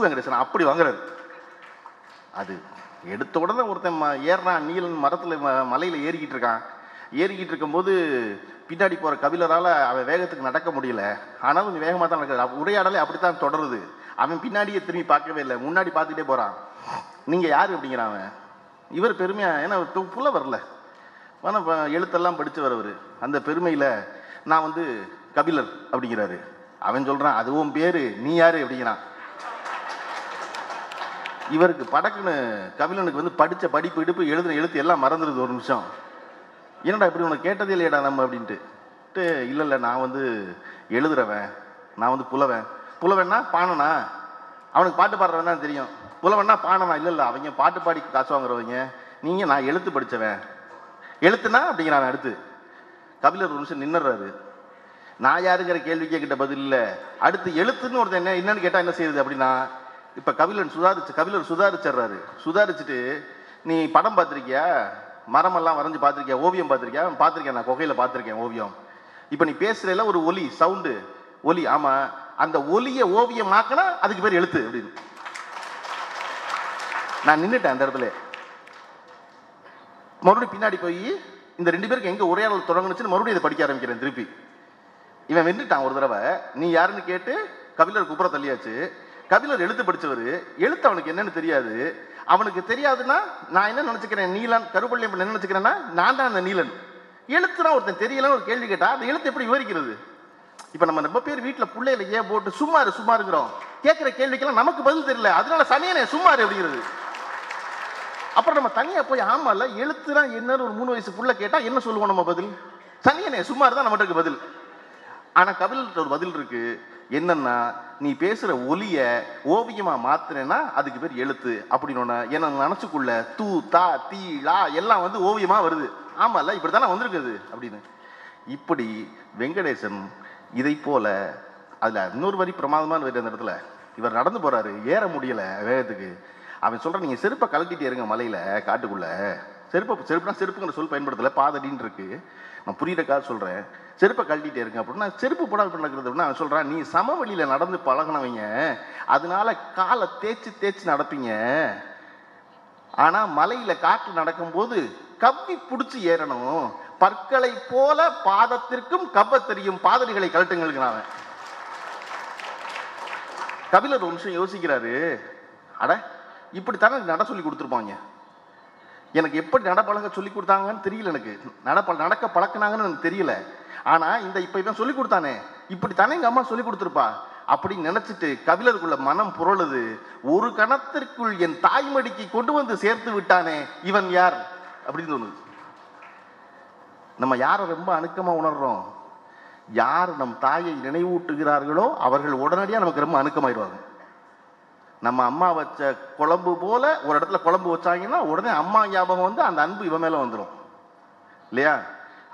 [0.00, 0.98] சு வெங்கடேசன் அப்படி வாங்குறாரு.
[2.34, 2.58] அது
[3.04, 4.60] எடுத்த உடனே ஒருத்தன் ம- ஏறுறான்.
[4.60, 6.62] நீலன் மரத்துல மலையில் மலையில ஏறிக்கிட்டு இருக்கான்.
[7.14, 7.92] ஏறிக்கிட்டு இருக்கும்போது
[8.68, 11.18] பின்னாடி போற கபிலரால அவன் வேகத்துக்கு நடக்க முடியல.
[11.40, 12.40] ஆனாலும் கொஞ்சம் வேகமாக தான் நடக்குது.
[12.40, 13.80] அப்ப உரையாடலே அப்படித்தான் தொடருது.
[14.16, 15.56] அவன் பின்னாடியே திரும்பி பார்க்கவே இல்லை.
[15.56, 16.54] முன்னாடி பார்த்துட்டே போறான்.
[17.24, 18.32] நீங்க யாரு அப்படிங்கிறான் அவன்.
[18.90, 20.60] இவர் பெருமையா ஏன்னா புள்ள வரல.
[21.42, 24.06] ஆனால் எழுத்தெல்லாம் படிச்சவர் வரவர் அந்த பெருமையில
[24.44, 26.40] நான் வந்து கபிலர் அப்படிங்கிறாரு.
[26.78, 28.14] அவன் சொல்றான் அதுவும் பேரு.
[28.18, 28.64] நீ யாரு?
[28.64, 28.96] அப்படிங்கிறான்.
[31.50, 32.34] இவருக்கு படக்குன்னு
[32.78, 35.82] கபிலனுக்கு வந்து படித்த படிப்பு இடுப்பு எழுதுன எழுத்து எல்லாம் மறந்துடுது ஒரு நிமிஷம்.
[36.82, 38.60] என்னடா இப்படி உனக்கு கேட்டதே இல்லையடா நம்ம அப்படின்ட்டு.
[39.14, 40.54] இல்லை இல்லை நான் வந்து
[40.90, 41.52] எழுதுறவன்
[41.96, 42.66] நான் வந்து புலவன்.
[43.00, 44.02] புலவன்னா பாணனா?
[44.72, 45.88] அவனுக்கு பாட்டு பாடுறவன் தான் தெரியும்.
[46.22, 46.94] புலவன்னா பாணனா?
[46.94, 48.90] இல்லை இல்லை அவங்க பாட்டு பாடி காசு வாங்குறவங்க.
[49.22, 50.38] நீங்கள் நான் எழுத்து படிச்சவன்.
[51.20, 52.36] எழுத்துனா அப்படிங்கிறான் அடுத்து.
[53.20, 54.34] கபிலர் ஒரு நிமிஷம் நின்னுறாரு.
[55.18, 56.82] நான் யாருங்கிற கேள்வி கேட்கிட்ட பதில் இல்லை.
[57.20, 59.66] அடுத்து எழுத்துன்னு ஒருத்தன் என்ன என்னன்னு கேட்டால் என்ன செய்யுது அப்படின்னா
[60.18, 62.18] இப்போ கபிலன் சுதாரிச்சு கபிலர் சுதாரிச்சிடுறாரு.
[62.44, 62.98] சுதாரிச்சுட்டு
[63.62, 64.64] நீ படம் பார்த்துருக்கியா?
[65.34, 66.38] மரமெல்லாம் வரைஞ்சு பார்த்துருக்கியா?
[66.46, 67.04] ஓவியம் பார்த்துருக்கியா?
[67.22, 68.72] பார்த்துருக்கேன் நான் குகையில் பார்த்துருக்கேன் ஓவியம்.
[69.34, 70.94] இப்போ நீ பேசுறதுல ஒரு ஒலி சவுண்டு
[71.50, 74.90] ஒலி ஆமாம் அந்த ஒலியை ஓவியம் ஆக்கினா அதுக்கு பேர் எழுத்து அப்படின்னு.
[77.26, 78.08] நான் நின்றுட்டேன் அந்த இடத்துல.
[80.26, 81.04] மறுபடியும் பின்னாடி போய்
[81.60, 84.24] இந்த ரெண்டு பேருக்கு எங்கே உரையாடல் தொடங்குனுச்சுன்னு மறுபடியும் இதை படிக்க ஆரம்பிக்கிறேன் திருப்பி.
[85.26, 86.20] இவன் வென்றுட்டான் ஒரு தடவை.
[86.54, 87.34] நீ யாருன்னு கேட்டு?
[87.76, 88.74] கபிலர் குப்புற தள்ளியாச்சு.
[89.30, 90.26] கபிலர் எழுத்து படிச்சவர்
[90.64, 91.74] எழுத்து அவனுக்கு என்னன்னு தெரியாது.
[92.34, 93.16] அவனுக்கு தெரியாதுன்னா
[93.54, 96.72] நான் என்ன நினச்சிக்கிறேன் நீலன் கருப்பள்ளி என்ன நினச்சிக்கிறேன்னா நான் தான் அந்த நீலன்.
[97.36, 99.92] எழுத்துனா ஒருத்தன் தெரியலன்னு ஒரு கேள்வி கேட்டால் அந்த எழுத்து எப்படி விவரிக்கிறது?
[100.74, 103.48] இப்போ நம்ம ரொம்ப பேர் வீட்டில் பிள்ளையில ஏன் போட்டு சும்மா சும்மா இருக்கிறோம்
[103.84, 105.30] கேட்குற கேள்விக்கெல்லாம் நமக்கு பதில் தெரியல.
[105.40, 106.80] அதனால சனியனே சும்மா அப்படிங்கிறது.
[108.38, 112.24] அப்புறம் நம்ம தனியாக போய் ஆமால எழுத்துனா என்னன்னு ஒரு மூணு வயசு புள்ள கேட்டால் என்ன சொல்லுவோம் நம்ம
[112.24, 112.50] பதில்?
[113.06, 114.38] சனியனே சும்மா தான் நம்மகிட்ட பதில்.
[115.32, 116.62] ஆனால் கபிலர்கிட்ட ஒரு பதில் இருக்கு.
[117.10, 117.54] என்னன்னா
[118.00, 118.98] நீ பேசுகிற ஒலிய
[119.54, 125.66] ஓவியமாக மாத்தினேன்னா அதுக்கு பேர் எழுத்து அப்படின்னு என்ன மனசுக்குள்ள தூ தா தீ லா எல்லாம் வந்து ஓவியமாக
[125.68, 125.86] வருது.
[126.18, 127.80] ஆமாம்ல இப்படி தானே வந்திருக்குது அப்படின்னு.
[128.46, 128.86] இப்படி
[129.38, 130.00] வெங்கடேசன்
[130.54, 131.06] இதை போல
[131.78, 133.54] அதில் இன்னொரு வரி பிரமாதமான வரி அந்த இடத்துல.
[133.96, 136.10] இவர் நடந்து போகிறாரு ஏற முடியலை வேகத்துக்கு.
[136.60, 139.12] அவன் சொல்றான் நீங்கள் செருப்பை கழட்டிட்டே இருங்க மலையில் காட்டுக்குள்ளே.
[139.70, 142.06] செருப்பு செருப்புனா செருப்புங்கிற சொல் பயன்படுத்தலை பாதடின்னு இருக்கு.
[142.64, 143.62] நான் புரியுறக்காக சொல்கிறேன்
[144.00, 144.80] செருப்பை கழட்டிட்டே இருங்க.
[144.80, 148.42] அப்படின்னா செருப்பு போடாமல் நடக்கிறது அப்படின்னா சொல்கிறேன் நீ சமவெளியில் நடந்து பழகினவங்க.
[149.06, 151.30] அதனால காலை தேய்ச்சி தேய்ச்சி நடப்பீங்க.
[153.04, 154.76] ஆனால் மலையில் காற்று நடக்கும்போது
[155.18, 156.72] கவ்வி பிடிச்சி ஏறணும்.
[156.98, 159.80] பற்களை போல பாதத்திற்கும் கவ்வ தெரியும்.
[159.84, 161.08] பாதடிகளை கழட்டுங்களுக்கு அவன்.
[163.70, 165.20] கபிலர் ஒரு நிமிஷம் யோசிக்கிறாரு.
[165.78, 165.92] அட
[166.52, 167.92] இப்படித்தானே நட சொல்லி கொடுத்துருப்பாங்க.
[169.12, 171.40] எனக்கு எப்படி நட சொல்லி கொடுத்தாங்கன்னு தெரியல எனக்கு.
[171.64, 173.44] நடப்ப நடக்க பழக்கினாங்கன்னு எனக்கு தெரியல.
[173.84, 175.32] ஆனா இந்த இப்ப இவன் சொல்லி கொடுத்தானே?
[175.68, 177.06] இப்படித்தானே எங்க அம்மா சொல்லி கொடுத்துருப்பா?
[177.46, 179.98] அப்படி நினைச்சிட்டு கபிலருக்குள்ள மனம் புரளுது.
[180.22, 184.46] ஒரு கணத்திற்குள் என் தாய்மடிக்கு கொண்டு வந்து சேர்த்து விட்டானே இவன் யார்?
[184.86, 185.32] அப்படின்னு தோணுது.
[187.18, 188.82] நம்ம யாரை ரொம்ப அணுக்கமா உணர்றோம்?
[189.72, 193.88] யார் நம் தாயை நினைவூட்டுகிறார்களோ அவர்கள் உடனடியாக நமக்கு ரொம்ப அணுக்கமாயிடுவாங்க
[195.00, 199.84] நம்ம அம்மா வச்ச குழம்பு போல ஒரு இடத்துல குழம்பு வச்சாங்கன்னா உடனே அம்மா ஞாபகம் வந்து அந்த அன்பு
[199.84, 200.48] இவன் மேலே வந்துடும்
[201.48, 201.78] இல்லையா?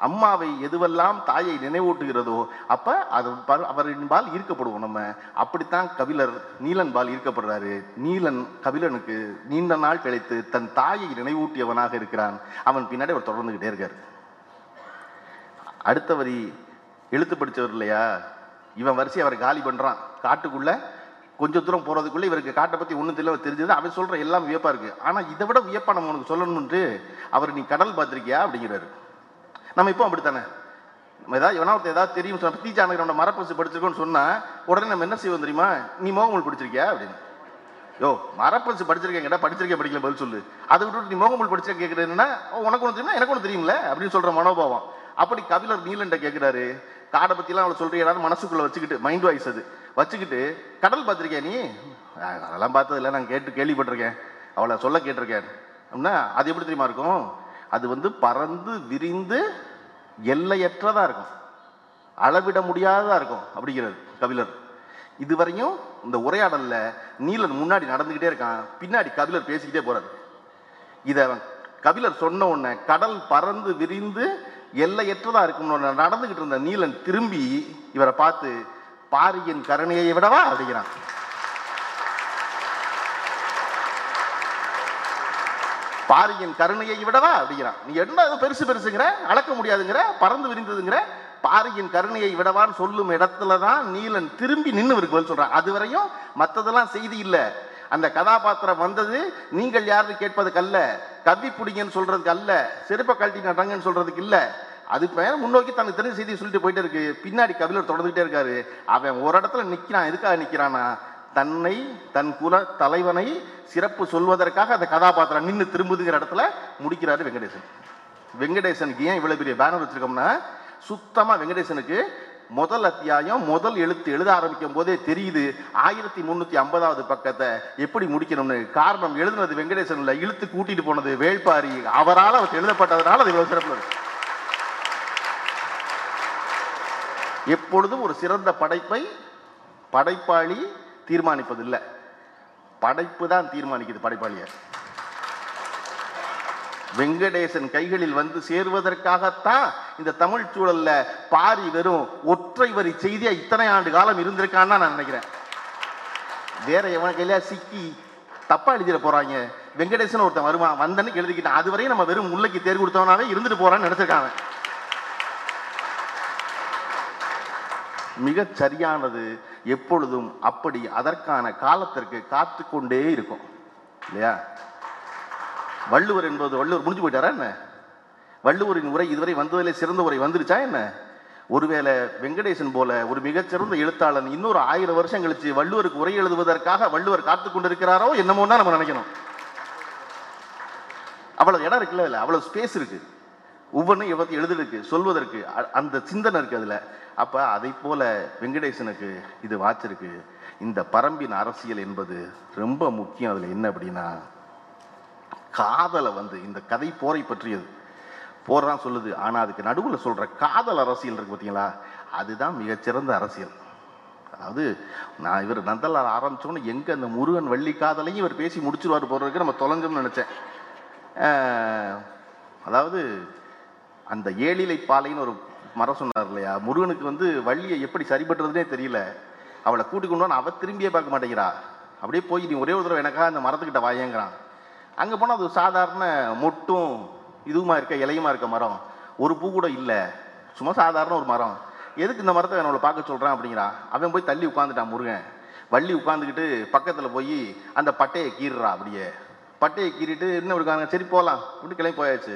[0.01, 5.15] அம்மாவை எதுவெல்லாம் தாயை நினைவூட்டுகிறதோ அப்ப அது ப- அவரின்பால் ஈர்க்கப்படுவோம் நம்ம.
[5.35, 7.85] அப்படித்தான் கபிலர் நீலன்பால் ஈர்க்கப்படுறாரு.
[8.05, 12.41] நீலன் கபிலனுக்கு நீண்ட நாள் கழித்து தன் தாயை நினைவூட்டியவனாக இருக்கிறான்.
[12.65, 13.95] அவன் பின்னாடி அவர் தொடர்ந்துகிட்டே இருக்காரு.
[15.83, 16.55] அடுத்த வரி
[17.11, 18.19] எழுத்து படிச்சவர் இல்லையா?
[18.77, 19.97] இவன் வரிசை அவரை காலி பண்றான்.
[20.23, 20.81] காட்டுக்குள்ள
[21.39, 23.73] கொஞ்சம் தூரம் போகிறதுக்குள்ளே இவருக்கு காட்டை பற்றி ஒன்றும் தெரியல தெரிஞ்சது.
[23.79, 26.81] அவன் சொல்கிற எல்லாம் வியப்பாக இருக்குது ஆனால் இதை விட வியப்பான நம்ம உனக்கு சொல்லணும்ன்ட்டு
[27.31, 28.39] அவர் நீ கடல் பார்த்துருக்கியா?
[28.45, 28.87] அப்படிங்கிறாரு.
[29.75, 30.43] நம்ம இப்போ அப்படித்தானே?
[31.23, 34.35] நம்ம ஏதாவது எவனா ஒருத்தர் ஏதாவது தெரியும் சொன்னா தீ ஜானகரோட மரப்பசு படிச்சிருக்கோம்னு சொன்னால்
[34.67, 35.69] உடனே நம்ம என்ன செய்வோம் தெரியுமா?
[35.99, 36.87] நீ மோகமுல் படிச்சிருக்கியா?
[36.93, 37.17] அப்படின்னு.
[38.01, 40.39] யோ மரப்பசு படிச்சிருக்கேன் கேட்டா படிச்சிருக்கேன் படிக்கல பதில் சொல்லு.
[40.69, 42.29] அதை விட்டுட்டு நீ மோகமுல் படிச்சிருக்க கேட்குறேன்னா
[42.67, 43.17] உனக்கு ஒன்று தெரியுமா?
[43.19, 44.85] எனக்கு ஒன்று தெரியுங்களே அப்படின்னு சொல்கிற மனோபாவம்.
[45.15, 46.65] அப்படி கபிலர் நீலண்ட கேட்குறாரு
[47.13, 49.63] காடை பற்றிலாம் அவளை சொல்றியாடான்னு மனசுக்குள்ளே வச்சுக்கிட்டு மைண்ட் வாய்ஸ் அது.
[49.97, 50.41] வச்சுக்கிட்டு
[50.81, 51.55] கடல் பார்த்துருக்கியா நீ?
[52.23, 53.11] அதெல்லாம் பார்த்ததில்ல.
[53.11, 54.17] நான் கேட்டு கேள்விப்பட்டிருக்கேன்.
[54.55, 55.49] அவளை சொல்ல கேட்டிருக்கேன்
[55.93, 57.33] அப்படின்னா அது எப்படி தெரியுமா இருக்கும்?
[57.71, 59.39] அது வந்து பறந்து விரிந்து
[60.25, 61.33] எல்லையற்றதாக இருக்கும்.
[62.17, 64.53] அளவிட முடியாததாக இருக்கும் அப்படிங்கிறது கபிலர்.
[65.27, 65.75] இதுவரையும்
[66.05, 66.93] இந்த உரையாடலில்
[67.27, 70.09] நீலன் முன்னாடி நடந்துக்கிட்டே இருக்கான் பின்னாடி கபிலர் பேசிக்கிட்டே போறாரு.
[71.05, 71.27] இதை
[71.81, 74.25] கபிலர் சொன்ன உடனே கடல் பறந்து விரிந்து
[74.85, 77.45] எல்லையற்றதாக இருக்கும் நடந்துக்கிட்டு இருந்த நீலன் திரும்பி
[77.93, 78.75] இவரை பார்த்து
[79.11, 80.41] பாரியின் கருணையை விடவா?
[80.51, 80.89] அப்படிங்கிறான்.
[86.07, 87.33] பாரியின் கருணையை விடவா?
[87.41, 87.79] அப்படிங்கிறான்.
[87.87, 89.05] நீ என்ன பெருசு பெருசுங்கிற?
[89.29, 89.99] அளக்க முடியாதுங்கிற?
[90.19, 90.99] பறந்து விரிந்ததுங்கிற?
[91.41, 95.51] பாரியின் கருணையை விடவான்னு சொல்லும் இடத்துல தான் நீலன் திரும்பி நின்று இருக்கு சொல்றான்.
[95.51, 97.41] அது வரையும் மற்றதெல்லாம் செய்தி இல்லை.
[97.89, 101.01] அந்த கதாபாத்திரம் வந்தது நீங்கள் யாருன்னு கேட்பதுக்கு அல்ல.
[101.25, 102.71] கவி பிடிங்கன்னு சொல்றதுக்கு அல்ல.
[102.87, 104.65] செருப்பை கழட்டி நடுறாங்கன்னு சொல்றதுக்கு இல்ல.
[104.95, 107.03] அது மேல முன்னோக்கி தனக்கு தெரிஞ்ச செய்தி சொல்லிட்டு போயிட்டே இருக்கு.
[107.25, 108.57] பின்னாடி கபிலர் தொடர்ந்துகிட்டே இருக்காரு.
[108.97, 110.85] அவன் ஒரு இடத்துல நிற்கிறான் எதுக்காக நிற்கிறானா
[111.39, 111.75] தன்னை
[112.13, 113.27] தன் குல தலைவனை
[113.73, 116.45] சிறப்பு சொல்வதற்காக அந்த கதாபாத்திரம் நின்று திரும்புதுங்கிற இடத்துல
[116.85, 117.67] முடிக்கிறாரு வெங்கடேசன்.
[118.41, 120.29] வெங்கடேசனுக்கு ஏன் இவ்வளவு பெரிய பேனர் வச்சிருக்கோம்னா
[120.89, 121.99] சுத்தமாக வெங்கடேசனுக்கு
[122.59, 125.45] முதல் அத்தியாயம் முதல் எழுத்து எழுத ஆரம்பிக்கும் போதே தெரியுது.
[125.73, 127.49] ஆயிரத்தி முந்நூற்றி ஐம்பதாவது பக்கத்தை
[127.85, 128.59] எப்படி முடிக்கணும்னு.
[128.71, 131.75] காரணம் எழுதுனது வெங்கடேசன் இழுத்து கூட்டிட்டு போனது வேள்பாரி.
[132.01, 133.77] அவரால் அவர் எழுதப்பட்டதுனால அது இவ்வளோ சிறப்பு.
[137.47, 139.09] எப்பொழுதும் ஒரு சிறந்த படைப்பை
[139.91, 140.61] படைப்பாளி
[141.09, 141.81] தீர்மானிப்பதில்லை.
[142.79, 144.47] படைப்பு தான் தீர்மானிக்குது படைப்பாளியை.
[146.97, 149.65] வெங்கடேசன் கைகளில் வந்து சேருவதற்காகத்தான்
[149.99, 155.27] இந்த தமிழ் சூழல்ல பாரி வெறும் ஒற்றை வரி செய்தியா இத்தனை ஆண்டு காலம் இருந்திருக்கான்னு நான் நினைக்கிறேன்.
[156.67, 157.97] வேற எவன் கையில சிக்கி
[158.47, 159.35] தப்பா எழுதிட போறாங்க?
[159.79, 160.81] வெங்கடேசன் ஒருத்தன் வருவான்.
[160.81, 161.59] வந்தன்னு எழுதிக்கிட்டான்.
[161.61, 164.31] அதுவரையும் நம்ம வெறும் முல்லைக்கு தேர் கொடுத்தவனாவே இருந்துட்டு போறான்னு நினைச்சிருக்காங்க
[168.17, 173.41] மிகச் சரியானது எப்பொழுதும் அப்படி அதற்கான காலத்திற்கு காத்து கொண்டே இருக்கும்.
[174.07, 174.41] இல்லையா?
[175.91, 177.55] வள்ளுவர் என்பது வள்ளுவர் முடிஞ்சு போயிட்டாரா என்ன?
[178.45, 180.93] வள்ளுவரின் உரை இதுவரை வந்ததிலே சிறந்த உரை வந்துருச்சா என்ன?
[181.49, 187.51] ஒருவேளை வெங்கடேசன் போல ஒரு மிகச்சிறந்த எழுத்தாளன் இன்னொரு ஆயிரம் வருஷம் கழிச்சு வள்ளுவருக்கு உரை எழுதுவதற்காக வள்ளுவர் காத்து
[187.51, 189.07] கொண்டிருக்கிறாரோ என்னமோன்னா நம்ம நினைக்கணும்.
[191.37, 193.03] அவ்வளவு இடம் இருக்குல்ல இல்ல அவ்வளவு ஸ்பேஸ் இருக்கு.
[193.73, 196.83] ஒவ்வொன்றும் எவ்வளவு எழுதுறதுக்கு சொல்வதற்கு அ- அந்த சிந்தனை இருக்கு அதுல.
[197.23, 198.01] அப்போ அதை போல
[198.41, 199.09] வெங்கடேசனுக்கு
[199.47, 200.11] இது வாச்சிருக்கு.
[200.65, 202.17] இந்த பரம்பின் அரசியல் என்பது
[202.63, 203.33] ரொம்ப முக்கியம்.
[203.33, 204.07] அதில் என்ன அப்படின்னா
[205.59, 207.67] காதலை வந்து இந்த கதை போரை பற்றியது.
[208.47, 209.11] போர் தான் சொல்லுது.
[209.25, 211.67] ஆனால் அதுக்கு நடுவில் சொல்கிற காதல் அரசியல் இருக்குது பார்த்தீங்களா
[212.19, 213.55] அதுதான் மிகச்சிறந்த அரசியல்.
[214.35, 214.65] அதாவது
[215.25, 220.03] நான் இவர் நந்தலால் ஆரம்பித்தோன்னு எங்கே அந்த முருகன் வள்ளி காதலையும் இவர் பேசி முடிச்சிருவார் போறதுக்கு நம்ம தொலைஞ்சோம்னு
[220.03, 220.31] நினச்சேன்.
[222.69, 223.01] அதாவது
[224.15, 225.35] அந்த ஏழிலை பாலைன்னு ஒரு
[225.81, 226.53] மரம் சொன்னார் இல்லையா?
[226.67, 229.01] முருகனுக்கு வந்து வள்ளியை எப்படி சரிபட்டுறதுனே தெரியல.
[229.65, 231.49] அவளை கூட்டி கொண்டு வந்து திரும்பியே பார்க்க மாட்டேங்கிறா.
[232.01, 234.35] அப்படியே போய் நீ ஒரே ஒரு தடவை எனக்காக அந்த மரத்துக்கிட்ட வாயேங்கிறான்.
[235.03, 236.05] அங்கே போனால் அது சாதாரண
[236.43, 236.91] மொட்டும்
[237.51, 238.79] இதுவுமா இருக்க இலையுமா இருக்க மரம்.
[239.17, 240.01] ஒரு பூ கூட இல்லை.
[240.57, 241.57] சும்மா சாதாரண ஒரு மரம்.
[242.03, 245.25] எதுக்கு இந்த மரத்தை நம்மளை பார்க்க சொல்கிறான் அப்படிங்கிறான் அவன் போய் தள்ளி உட்காந்துட்டான் முருகன்.
[245.75, 246.47] வள்ளி உட்காந்துக்கிட்டு
[246.77, 247.39] பக்கத்தில் போய்
[247.75, 249.07] அந்த பட்டையை கீறுறா அப்படியே.
[249.61, 252.35] பட்டையை கீறிட்டு என்ன இருக்காங்க சரி போகலாம் அப்படின்னு கிளம்பி போயாச்சு.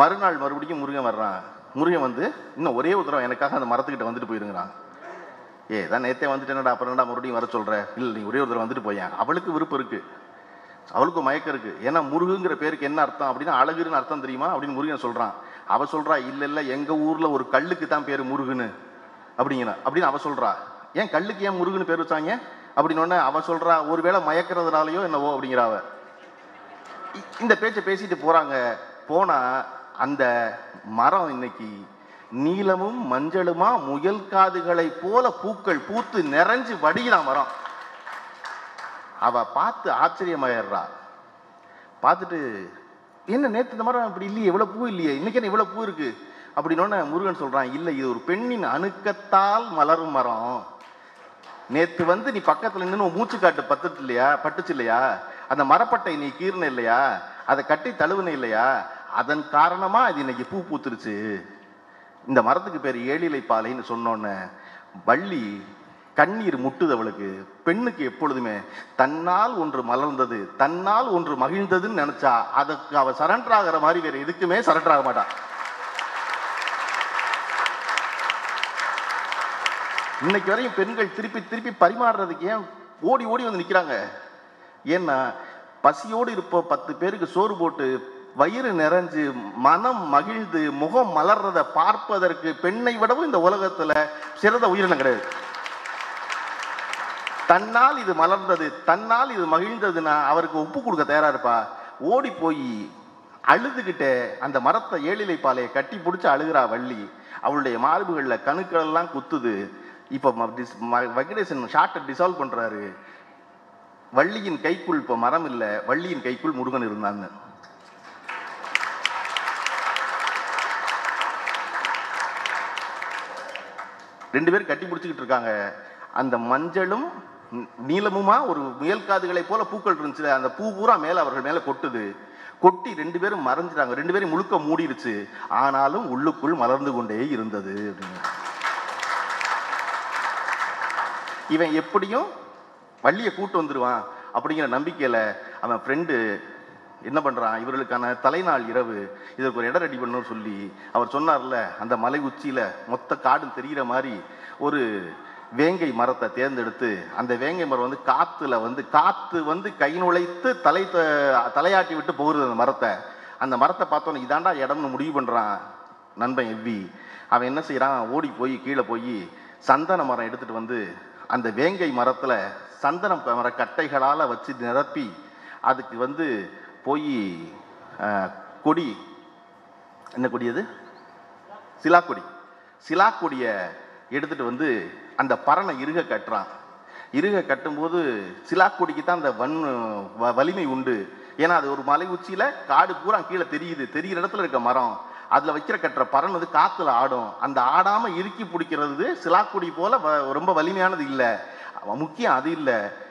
[0.00, 1.40] மறுநாள் மறுபடியும் முருகன் வர்றான்.
[1.74, 4.70] முருகன் வந்து இன்னும் ஒரே ஒரு தடவை எனக்காக அந்த மரத்துக்கிட்ட வந்துட்டு போயிருங்கிறான்.
[5.70, 7.98] ஏ தான் நேத்தே வந்துட்டேனடா அப்புறம் என்னடா மறுபடியும் வர சொல்ற?
[7.98, 10.04] இல்லை நீ ஒரே ஒரு தடவை வந்துட்டு போயேன் அவளுக்கு விருப்பம் இருக்கு.
[10.92, 11.90] அவளுக்கு மயக்கம் இருக்கு.
[11.90, 14.56] ஏன்னா முருகுங்கிற பேருக்கு என்ன அர்த்தம் அப்படின்னா அழகுன்னு அர்த்தம் தெரியுமா?
[14.56, 15.30] அப்படின்னு முருகன் சொல்றான்.
[15.66, 18.70] அவ சொல்றா இல்ல இல்ல எங்க ஊர்ல ஒரு கல்லுக்கு தான் பேரு முருகுன்னு.
[19.38, 20.54] அப்படிங்கிற அப்படின்னு அவ சொல்றா.
[20.94, 22.40] ஏன் கல்லுக்கு ஏன் முருகுன்னு பேர் வச்சாங்க?
[22.76, 25.80] அப்படின்னு உடனே அவ சொல்றா ஒருவேளை மயக்கிறதுனாலயோ என்னவோ அப்படிங்கிறாவ
[27.14, 28.76] இ- இந்த பேச்சை பேசிட்டு போறாங்க.
[29.06, 29.64] போனா
[29.98, 30.24] அந்த
[30.84, 31.86] மரம் இன்னைக்கு
[32.30, 37.46] நீலமும் மஞ்சளுமா முயல் காதுகளை போல பூக்கள் பூத்து நிறைஞ்சு வடிகிறான் மரம்.
[39.20, 40.82] அவ பார்த்து ஆச்சரியமாயிடுறா.
[42.02, 42.68] பார்த்துட்டு
[43.26, 46.16] என்ன நேத்து இந்த மரம் இப்படி இல்லையே இவ்வளவு பூ இல்லையே இன்னைக்கு என்ன இவ்வளவு பூ இருக்கு?
[46.56, 50.66] அப்படின்னோடனே முருகன் சொல்றான் இல்லை இது ஒரு பெண்ணின் அணுக்கத்தால் மலரும் மரம்.
[51.68, 55.18] நேத்து வந்து நீ பக்கத்துல நின்று மூச்சு காட்டு பத்துட்டு இல்லையா பட்டுச்சு இல்லையா?
[55.48, 57.20] அந்த மரப்பட்டை நீ கீர்ன இல்லையா?
[57.46, 58.86] அதை கட்டி தழுவுன இல்லையா?
[59.18, 61.14] அதன் காரணமாக இது இன்னைக்கு பூ பூத்துருச்சு.
[62.24, 64.34] இந்த மரத்துக்கு பேர் ஏழிலை பாலைன்னு சொன்னோன்னே
[65.06, 65.44] வள்ளி
[66.16, 67.28] கண்ணீர் முட்டுது அவளுக்கு
[67.64, 68.54] பெண்ணுக்கு எப்பொழுதுமே
[68.96, 74.94] தன்னால் ஒன்று மலர்ந்தது தன்னால் ஒன்று மகிழ்ந்ததுன்னு நினைச்சா அதுக்கு அவ சரண்டர் ஆகிற மாதிரி வேற எதுக்குமே சரண்டர்
[74.94, 75.32] ஆக மாட்டான்
[80.22, 82.64] இன்னைக்கு வரையும் பெண்கள் திருப்பி திருப்பி பரிமாறுறதுக்கு ஏன்
[83.02, 83.94] ஓடி ஓடி வந்து நிற்கிறாங்க
[84.88, 85.16] ஏன்னா
[85.80, 87.86] பசியோடு இருப்ப பத்து பேருக்கு சோறு போட்டு
[88.36, 95.26] வயிறு நிறைஞ்சு மனம் மகிழ்ந்து முகம் மலர்றத பார்ப்பதற்கு பெண்ணை விடவும் இந்த உலகத்துல சிறந்த உயிரினம் கிடையாது.
[97.46, 101.66] தன்னால் இது மலர்ந்தது தன்னால் இது மகிழ்ந்ததுன்னா அவருக்கு ஒப்பு கொடுக்க தயாரா இருப்பா?
[101.98, 102.90] ஓடி போய்
[103.48, 107.10] அழுதுகிட்டே அந்த மரத்தை ஏழிலை பாலையை கட்டி பிடிச்சி அழுகிறா வள்ளி.
[107.40, 109.68] அவளுடைய மார்புகளில் கணுக்களெல்லாம் குத்துது.
[110.08, 112.96] இப்போ ம- ம- வெங்கடேசன் ஷார்ட்டை டிசால்வ் பண்ணுறாரு
[114.12, 117.30] வள்ளியின் கைக்குள் இப்போ மரம் இல்லை வள்ளியின் கைக்குள் முருகன் இருந்தான்னு.
[124.36, 125.50] ரெண்டு பேரும் கட்டி பிடிச்சிக்கிட்டு இருக்காங்க.
[126.20, 127.06] அந்த மஞ்சளும்
[127.88, 130.30] நீளமுமா ஒரு முயல் காதுகளை போல பூக்கள் இருந்துச்சு.
[130.36, 132.04] அந்த பூ பூரா மேல அவர்கள் மேல கொட்டுது.
[132.64, 133.94] கொட்டி ரெண்டு பேரும் மறைஞ்சிட்டாங்க.
[134.00, 135.14] ரெண்டு பேரும் முழுக்க மூடிடுச்சு
[135.60, 138.20] ஆனாலும் உள்ளுக்குள் மலர்ந்து கொண்டே இருந்தது அப்படின்னு.
[141.54, 142.28] இவன் எப்படியும்
[143.04, 144.02] வள்ளியை கூட்டு வந்துடுவான்
[144.36, 145.18] அப்படிங்கிற நம்பிக்கையில
[145.64, 146.14] அவன் ஃப்ரெண்டு
[147.04, 148.98] என்ன பண்ணுறான் இவர்களுக்கான தலைநாள் இரவு.
[149.36, 154.20] இதற்கு ஒரு இடம் ரெடி பண்ணணும்னு சொல்லி அவர் சொன்னார்ல அந்த மலை உச்சியில் மொத்த காடும் தெரிகிற மாதிரி
[154.58, 154.80] ஒரு
[155.52, 161.52] வேங்கை மரத்தை தேர்ந்தெடுத்து அந்த வேங்கை மரம் வந்து காற்றுல வந்து காற்று வந்து கை நுழைத்து தலை த-
[161.54, 162.88] தலையாட்டி விட்டு போகிறது அந்த மரத்தை.
[163.38, 165.56] அந்த மரத்தை பார்த்தோன்னே இதாண்டா இடம்னு முடிவு பண்ணுறான்
[166.16, 166.90] நண்பன் எவ்வி.
[167.28, 170.78] அவன் என்ன செய்கிறான் ஓடி போய் கீழே போய் சந்தன மரம் எடுத்துட்டு வந்து
[171.26, 172.36] அந்த வேங்கை மரத்தில்
[172.78, 175.06] சந்தன மர கட்டைகளால் வச்சு நிரப்பி
[175.60, 176.26] அதுக்கு வந்து
[176.84, 177.52] போய்
[178.62, 178.96] கொடி.
[180.14, 180.66] என்ன கொடி அது?
[181.82, 182.22] சிலாக்கொடி.
[182.88, 183.56] சிலாக்கொடியை
[184.10, 186.46] எடுத்துட்டு வந்து அந்த பறனை இறுக கட்டுறான்.
[187.12, 189.64] இறுக கட்டும்போது சிலாக்கொடிக்கு தான் அந்த வன்
[190.20, 191.12] வ- வலிமை உண்டு.
[191.36, 193.90] ஏன்னா அது ஒரு மலை உச்சியில் காடு பூரா கீழே தெரியுது.
[193.90, 195.00] தெரிகிற இடத்துல இருக்க மரம்.
[195.28, 197.40] அதில் வைக்கிற கட்டுற பறன் வந்து காற்றுல ஆடும்.
[197.40, 201.36] அந்த ஆடாமல் இறுக்கி பிடிக்கிறது சிலாக்குடி போல வ- ரொம்ப வலிமையானது இல்லை.
[201.84, 203.02] முக்கியம் அது இல்லை.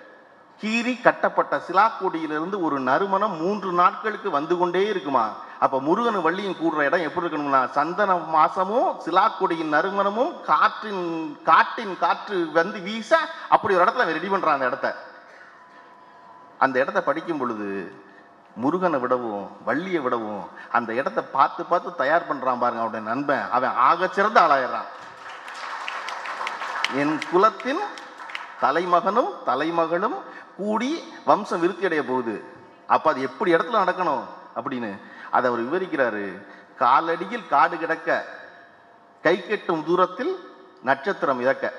[0.61, 5.25] கீறி கட்டப்பட்ட சிலாக்கொடியிலிருந்து ஒரு நறுமணம் மூன்று நாட்களுக்கு வந்து கொண்டே இருக்குமா?
[5.63, 11.03] அப்போ முருகன் வள்ளியும் கூடுற இடம் எப்படி இருக்கணும்னா சந்தன மாசமும் சிலாக்கொடியின் நறுமணமும் காற்றின்
[11.49, 13.11] காட்டின் காற்று வந்து வீச
[13.49, 14.89] அப்படி ஒரு இடத்துல ரெடி பண்றான் அந்த இடத்த.
[16.57, 17.69] அந்த இடத்த படிக்கும் பொழுது
[18.55, 20.43] முருகனை விடவும் வள்ளியை விடவும்
[20.77, 23.45] அந்த இடத்த பார்த்து பார்த்து தயார் பண்றான் பாருங்க அவனுடைய நண்பன்.
[23.57, 24.89] அவன் ஆகச்சிறந்த ஆளாயிடுறான்.
[27.01, 27.83] என் குலத்தின்
[28.61, 30.17] தலைமகனும் தலைமகளும்
[30.57, 32.43] கூடி வம்சம் விருத்தி அடைய போகுது.
[32.87, 34.23] அப்ப அது எப்படி இடத்துல நடக்கணும்
[34.55, 34.99] அப்படின்னு
[35.31, 36.47] அதை அவர் விவரிக்கிறாரு.
[36.79, 38.25] காலடியில் காடு கிடக்க
[39.21, 40.51] கை கெட்டும் தூரத்தில்
[40.83, 41.73] நட்சத்திரம் இறக்க.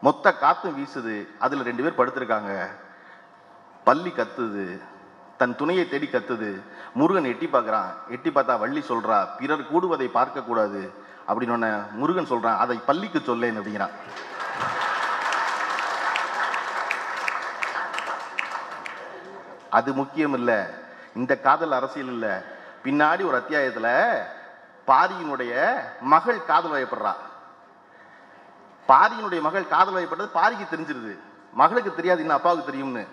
[0.00, 1.28] மொத்த காத்தும் வீசுது.
[1.38, 2.66] அதுல ரெண்டு பேர் படுத்திருக்காங்க.
[3.84, 4.82] பள்ளி கத்துது.
[5.36, 6.60] தன் துணையை தேடி கத்துது.
[6.94, 7.94] முருகன் எட்டி பார்க்குறான்.
[8.08, 10.92] எட்டி பார்த்தா வள்ளி சொல்றா பிறர் கூடுவதை பார்க்க கூடாது.
[11.28, 13.90] அப்படின்னு முருகன் சொல்றான் அதை பள்ளிக்கு சொல்லேன் அப்படிங்கிறான்.
[19.72, 20.58] அது முக்கியம் இல்லை.
[21.14, 22.42] இந்த காதல் அரசியல் இல்ல.
[22.84, 23.88] பின்னாடி ஒரு அத்தியாயத்துல
[24.86, 27.12] பாரியினுடைய மகள் காதல் வயப்படுறா.
[28.88, 31.18] பாரியினுடைய மகள் காதல் வயப்படுறது பாரிக்கு தெரிஞ்சிருது.
[31.52, 33.06] மகளுக்கு தெரியாது இன்னும் அப்பாவுக்கு தெரியும்னு.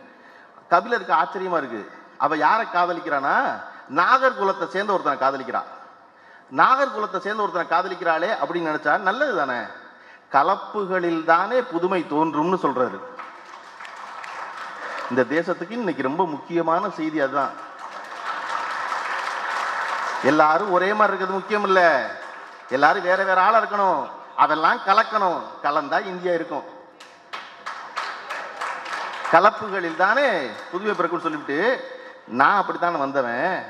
[0.69, 1.91] கபிலருக்கு ஆச்சரியமா இருக்கு.
[2.17, 3.61] அவ யாரை காதலிக்கிறானா
[3.95, 5.69] நாகர்குலத்தை சேர்ந்த ஒருத்தனை காதலிக்கிறான்
[6.55, 9.59] நாகர்குலத்தை சேர்ந்த ஒருத்தனை காதலிக்கிறாளே அப்படின்னு நினைச்சா நல்லது தானே
[10.31, 12.99] கலப்புகளில் தானே புதுமை தோன்றும்னு சொல்றாரு.
[15.09, 17.49] இந்த தேசத்துக்கு இன்னைக்கு ரொம்ப முக்கியமான செய்தி அதுதான்.
[20.23, 22.01] எல்லாரும் ஒரே மாதிரி இருக்கிறது முக்கியம் இல்லை.
[22.69, 24.09] எல்லாரும் வேற வேற ஆளா இருக்கணும்.
[24.35, 25.41] அதெல்லாம் கலக்கணும்.
[25.63, 26.63] கலந்தா இந்தியா இருக்கும்.
[29.31, 31.87] கலப்புகளில் தானே புதுமை பிறக்குன்னு சொல்லிவிட்டு
[32.27, 33.65] நான் அப்படித்தானே வந்தவன்.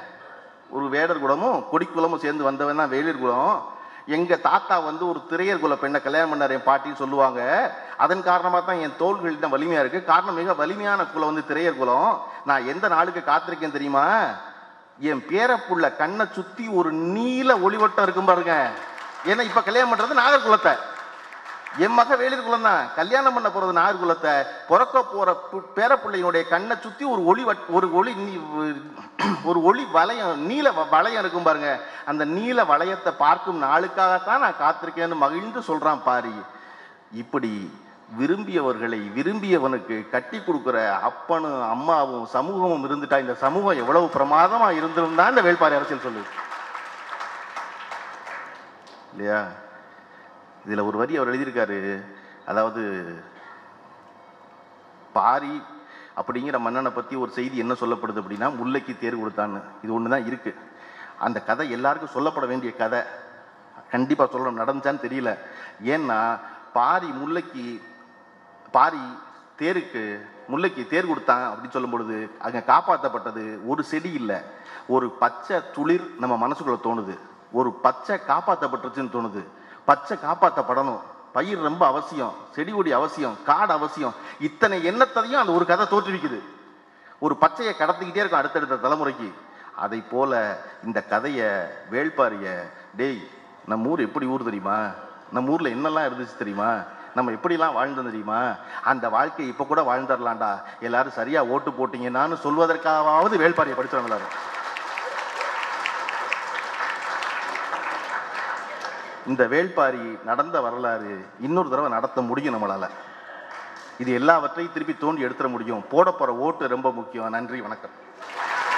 [0.69, 3.77] ஒரு வேடர் குலமும் கொடிக்குலமும் சேர்ந்து வந்தவன் தான் வேலிர் குலம்.
[4.15, 7.39] எங்க தாத்தா வந்து ஒரு திரையர் குல பெண்ணை கல்யாணம் பண்ணார் என் பாட்டின்னு சொல்லுவாங்க.
[8.03, 9.99] அதன் காரணமாக தான் என் தோள்கள் தான் வலிமையா இருக்கு.
[10.11, 12.11] காரணம் மிக வலிமையான குலம் வந்து திரையர் குலம்
[12.49, 14.05] நான் எந்த நாளுக்கு காத்திருக்கேன் தெரியுமா?
[15.09, 18.55] என் பேரப்புள்ள கண்ணை சுத்தி ஒரு நீல ஒளிவட்டம் இருக்கும் பாருங்க.
[19.25, 20.73] ஏன்னா இப்ப கல்யாணம் பண்றது நாகர்குலத்தை.
[21.77, 24.31] என் மக வேலிர் குலம் தான் கல்யாணம் பண்ண போறது நாகர்குலத்தை
[24.67, 28.13] பிறக்க போற பேர பேரப்பிள்ளையினுடைய கண்ணை சுத்தி ஒரு ஒளி வட்- ஒரு ஒளி
[29.43, 31.69] ஒரு ஒளி வளையம் நீல வ- வளையம் இருக்கும் பாருங்க.
[32.05, 36.35] அந்த நீல வளையத்தை பார்க்கும் நாளுக்காகத்தான் நான் காத்திருக்கேன்னு மகிழ்ந்து சொல்றான் பாரி.
[37.13, 37.51] இப்படி
[38.19, 45.75] விரும்பியவர்களை விரும்பியவனுக்கு கட்டி கொடுக்குற அப்பனும் அம்மாவும் சமூகமும் இருந்துட்டா இந்த சமூகம் எவ்வளவு பிரமாதமா இருந்திருந்தா இந்த வேள்பாரி
[45.75, 46.23] அரசியல் சொல்லு
[49.13, 49.41] இல்லையா?
[50.69, 51.77] இதில் ஒரு வரி அவர் எழுதியிருக்காரு.
[52.51, 52.81] அதாவது
[55.17, 55.55] பாரி
[56.19, 59.59] அப்படிங்கிற மன்னனை பற்றி ஒரு செய்தி என்ன சொல்லப்படுது அப்படின்னா முல்லைக்கு தேர் கொடுத்தான்னு.
[59.83, 60.61] இது ஒன்று தான் இருக்குது
[61.25, 63.01] அந்த கதை எல்லாருக்கும் சொல்லப்பட வேண்டிய கதை.
[63.93, 65.31] கண்டிப்பாக சொல்ல நடந்துச்சான்னு தெரியல.
[65.93, 66.19] ஏன்னா
[66.77, 67.65] பாரி முல்லைக்கு
[68.75, 69.03] பாரி
[69.61, 70.03] தேருக்கு
[70.51, 72.17] முல்லைக்கு தேர் கொடுத்தான் அப்படின்னு சொல்லும் பொழுது
[72.71, 74.37] காப்பாற்றப்பட்டது ஒரு செடி இல்லை.
[74.95, 77.15] ஒரு பச்சை துளிர் நம்ம மனசுக்குள்ளே தோணுது.
[77.59, 79.43] ஒரு பச்சை காப்பாற்றப்பட்டுருச்சுன்னு தோணுது.
[79.89, 81.01] பச்சை காப்பாற்றப்படணும்
[81.35, 84.15] பயிர் ரொம்ப அவசியம் செடி கொடி அவசியம் காடு அவசியம்.
[84.47, 86.39] இத்தனை எண்ணத்தையும் அந்த ஒரு கதை தோற்றுவிக்குது.
[87.19, 89.29] ஒரு பச்சையை கடத்திக்கிட்டே இருக்கும் அடுத்தடுத்த தலைமுறைக்கு.
[89.75, 90.31] அதை போல
[90.85, 91.49] இந்த கதையை
[91.91, 92.47] வேள்பாரிய
[92.97, 93.19] டேய்
[93.65, 94.77] நம்ம ஊர் எப்படி ஊர் தெரியுமா?
[95.31, 96.71] நம்ம ஊரில் என்னெல்லாம் இருந்துச்சு தெரியுமா?
[97.15, 98.41] நம்ம எப்படிலாம் வாழ்ந்தோம் தெரியுமா?
[98.91, 100.51] அந்த வாழ்க்கை இப்போ கூட வாழ்ந்துடலாம்டா.
[100.79, 104.19] எல்லாரும் சரியாக ஓட்டு போட்டீங்கன்னான்னு சொல்வதற்காவது வேள்பாரியை படிச்சவங்க
[109.27, 112.89] இந்த வேள்பாரி நடந்த வரலாறு இன்னொரு தடவை நடத்த முடியும் நம்மளால்.
[113.97, 115.83] இது எல்லாவற்றையும் திருப்பி தோண்டி எடுத்துட முடியும்.
[115.89, 117.29] போட போகிற ஓட்டு ரொம்ப முக்கியம்.
[117.29, 118.07] நன்றி வணக்கம்.